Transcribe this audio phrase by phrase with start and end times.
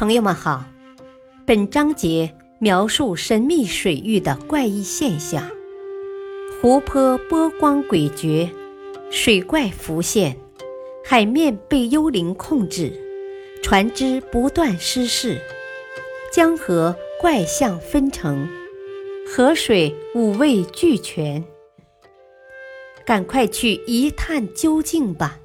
[0.00, 0.64] 朋友们好，
[1.44, 5.46] 本章节描述神秘水域的怪异现象：
[6.58, 8.48] 湖泊波光诡谲，
[9.10, 10.38] 水怪浮现，
[11.04, 12.90] 海面被幽灵控制，
[13.62, 15.38] 船只不断失事，
[16.32, 18.48] 江河怪象纷呈，
[19.26, 21.44] 河水五味俱全。
[23.04, 25.38] 赶快去一探究竟吧！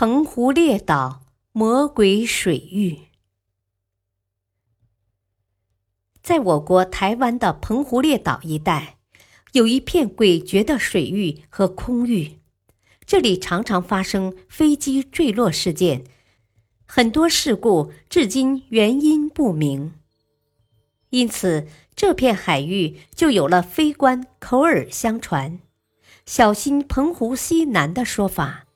[0.00, 2.98] 澎湖列岛魔鬼水域，
[6.22, 8.98] 在我国台湾的澎湖列岛一带，
[9.50, 12.38] 有一片诡谲的水域和空域，
[13.04, 16.04] 这里常常发生飞机坠落事件，
[16.86, 19.94] 很多事故至今原因不明，
[21.10, 25.58] 因此这片海域就有了飞官口耳相传
[26.24, 28.67] “小心澎湖西南”的说法。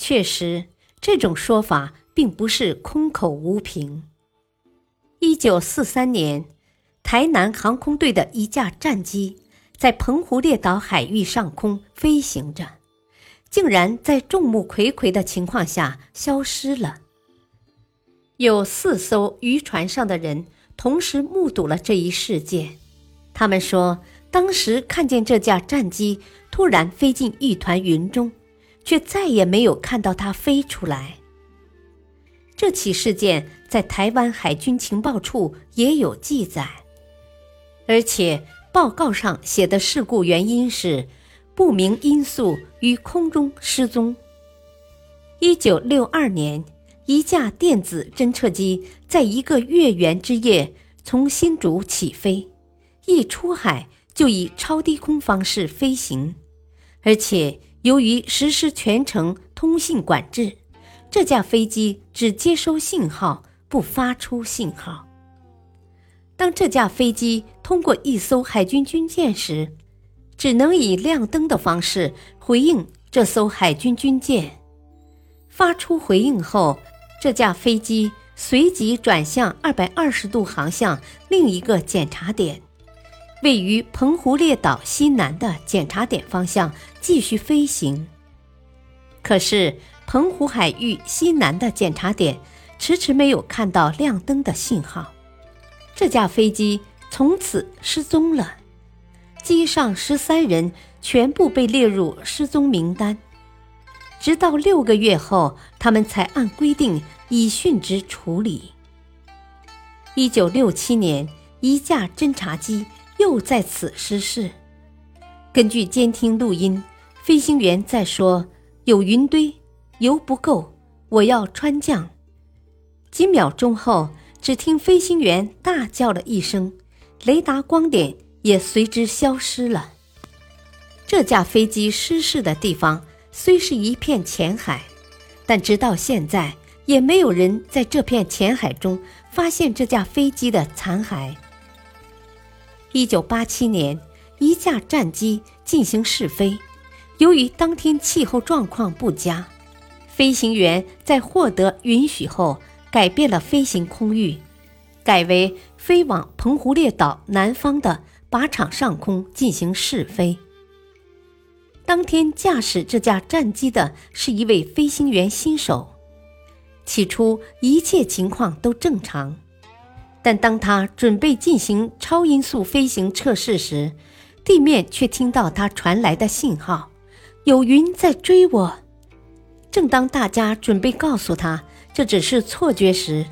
[0.00, 0.66] 确实，
[1.00, 4.04] 这种说法并不是空口无凭。
[5.18, 6.44] 一九四三年，
[7.02, 9.36] 台南航空队的一架战机
[9.76, 12.64] 在澎湖列岛海域上空飞行着，
[13.50, 16.98] 竟然在众目睽睽的情况下消失了。
[18.36, 22.78] 有四艘渔船上的人同时目睹了这一事件，
[23.34, 23.98] 他们说，
[24.30, 26.20] 当时看见这架战机
[26.52, 28.30] 突然飞进一团云中。
[28.88, 31.18] 却再也没有看到它飞出来。
[32.56, 36.66] 这起事件在台湾海军情报处也有记载，
[37.86, 41.06] 而且报告上写的事故原因是
[41.54, 44.16] 不明因素于空中失踪。
[45.38, 46.64] 一九六二年，
[47.04, 50.72] 一架电子侦测机在一个月圆之夜
[51.04, 52.48] 从新竹起飞，
[53.04, 56.34] 一出海就以超低空方式飞行，
[57.02, 57.60] 而且。
[57.82, 60.58] 由于实施全程通信管制，
[61.10, 65.06] 这架飞机只接收信号，不发出信号。
[66.36, 69.72] 当这架飞机通过一艘海军军舰时，
[70.36, 74.60] 只能以亮灯的方式回应这艘海军军舰。
[75.48, 76.78] 发出回应后，
[77.20, 82.62] 这架飞机随即转向二百二十度航向另一个检查点。
[83.42, 88.08] 位于澎湖列岛西南的检查点方向继续飞行，
[89.22, 89.78] 可是
[90.08, 92.40] 澎湖海域西南的检查点
[92.80, 95.12] 迟迟没有看到亮灯的信号，
[95.94, 98.54] 这架飞机从此失踪了。
[99.40, 103.16] 机上十三人全部被列入失踪名单，
[104.18, 108.72] 直到六个月后，他们才按规定以殉职处理。
[110.16, 111.28] 一九六七年，
[111.60, 112.84] 一架侦察机。
[113.18, 114.50] 又在此失事。
[115.52, 116.82] 根据监听录音，
[117.22, 118.46] 飞行员在说
[118.84, 119.54] ：“有云堆，
[119.98, 120.74] 油不够，
[121.08, 122.10] 我要穿降。”
[123.10, 126.72] 几秒钟后，只听飞行员大叫了一声，
[127.24, 129.92] 雷达光点也随之消失了。
[131.06, 134.82] 这架飞机失事的地方虽是一片浅海，
[135.46, 136.54] 但直到现在
[136.84, 139.00] 也没有人在这片浅海中
[139.32, 141.34] 发现这架飞机的残骸。
[142.92, 144.00] 一九八七年，
[144.38, 146.58] 一架战机进行试飞，
[147.18, 149.46] 由于当天气候状况不佳，
[150.08, 152.58] 飞行员在获得允许后
[152.90, 154.38] 改变了飞行空域，
[155.04, 160.38] 改为飞往澎湖列岛南方的靶场上空进行试飞。
[161.84, 165.94] 当天驾驶这架战机的是一位飞行员新手，
[166.84, 169.36] 起初一切情况都正常。
[170.28, 173.92] 但当他准备进行超音速飞行测试时，
[174.44, 176.90] 地面却听到他传来的信号
[177.48, 178.78] ：“有云在追我。”
[179.72, 183.24] 正当大家准备告诉他这只是错觉时，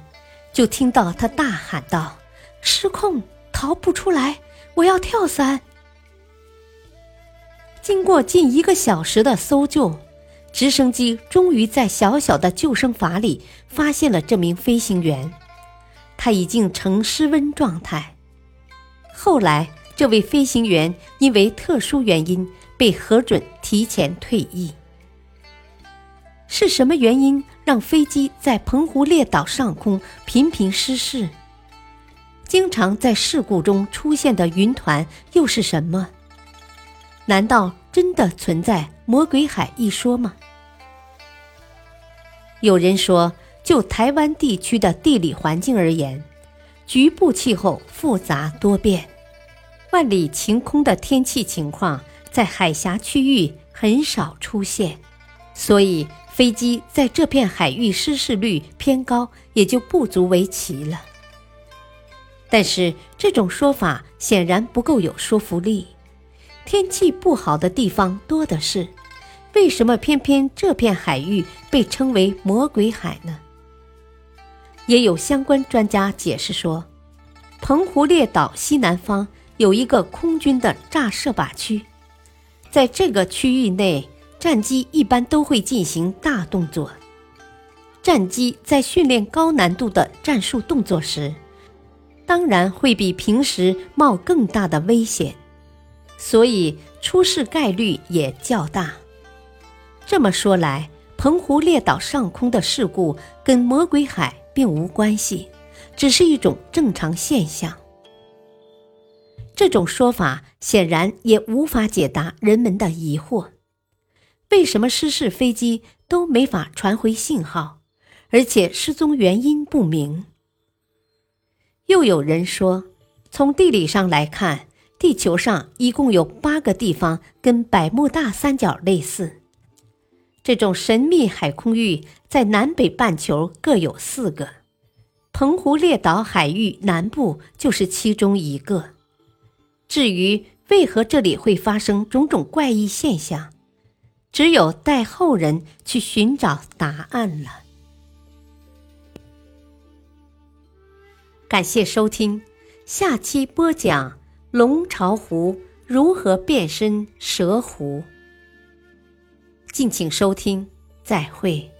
[0.54, 2.16] 就听到他大喊道
[2.62, 4.38] ：“失控，逃不出来！
[4.72, 5.60] 我要跳伞！”
[7.82, 9.98] 经过近一个小时的搜救，
[10.50, 15.30] 直升机终于在小小的救生筏里发现了这名飞行员。
[16.26, 18.16] 他已经呈失温状态。
[19.14, 22.44] 后来，这位飞行员因为特殊原因
[22.76, 24.74] 被核准提前退役。
[26.48, 31.28] 是什么原因让飞机在澎湖列岛上空频频失事？
[32.48, 36.08] 经常在事故中出现的云团又是什么？
[37.26, 40.34] 难道真的存在“魔鬼海”一说吗？
[42.62, 43.32] 有人说。
[43.66, 46.22] 就台湾地区的地理环境而言，
[46.86, 49.08] 局部气候复杂多变，
[49.90, 55.00] 万里晴空的天气情况在海峡区域很少出现，
[55.52, 61.02] 所以飞机在这片海域失事率偏高，也就不足为奇了。
[62.48, 65.88] 但是这种说法显然不够有说服力。
[66.64, 68.86] 天气不好的地方多的是，
[69.56, 73.40] 为什么偏偏这片海域被称为“魔鬼海”呢？
[74.86, 76.84] 也有相关专家解释说，
[77.60, 81.82] 澎湖列岛西南方有一个空军的炸射靶区，
[82.70, 86.90] 在这个区域内，战机一般都会进行大动作。
[88.02, 91.34] 战机在训练高难度的战术动作时，
[92.24, 95.34] 当然会比平时冒更大的危险。
[96.18, 98.92] 所以出事概率也较大。
[100.06, 105.50] 这么说来，澎湖列岛上空的事故跟魔鬼海并无关系，
[105.98, 107.76] 只是一种正常现象。
[109.54, 113.50] 这种说法显然也无法解答人们的疑惑：
[114.48, 117.80] 为什么失事飞机都没法传回信号，
[118.30, 120.24] 而且失踪原因不明？
[121.84, 122.84] 又有人说，
[123.30, 124.68] 从地理上来看。
[124.98, 129.42] 地球上一共有八个地方跟百慕大三角类似，
[130.46, 134.48] 这种神秘海空域在南北半球各有四个，
[135.32, 138.90] 澎湖列岛海域南部就是其中一个。
[139.88, 143.52] 至于为何这里会发生种种怪异现象，
[144.30, 147.50] 只有待后人去寻找答案了。
[151.48, 152.40] 感谢收听，
[152.84, 154.16] 下期播讲。
[154.52, 158.04] 龙巢湖如何变身蛇湖？
[159.76, 160.66] 敬请收听，
[161.04, 161.75] 再会。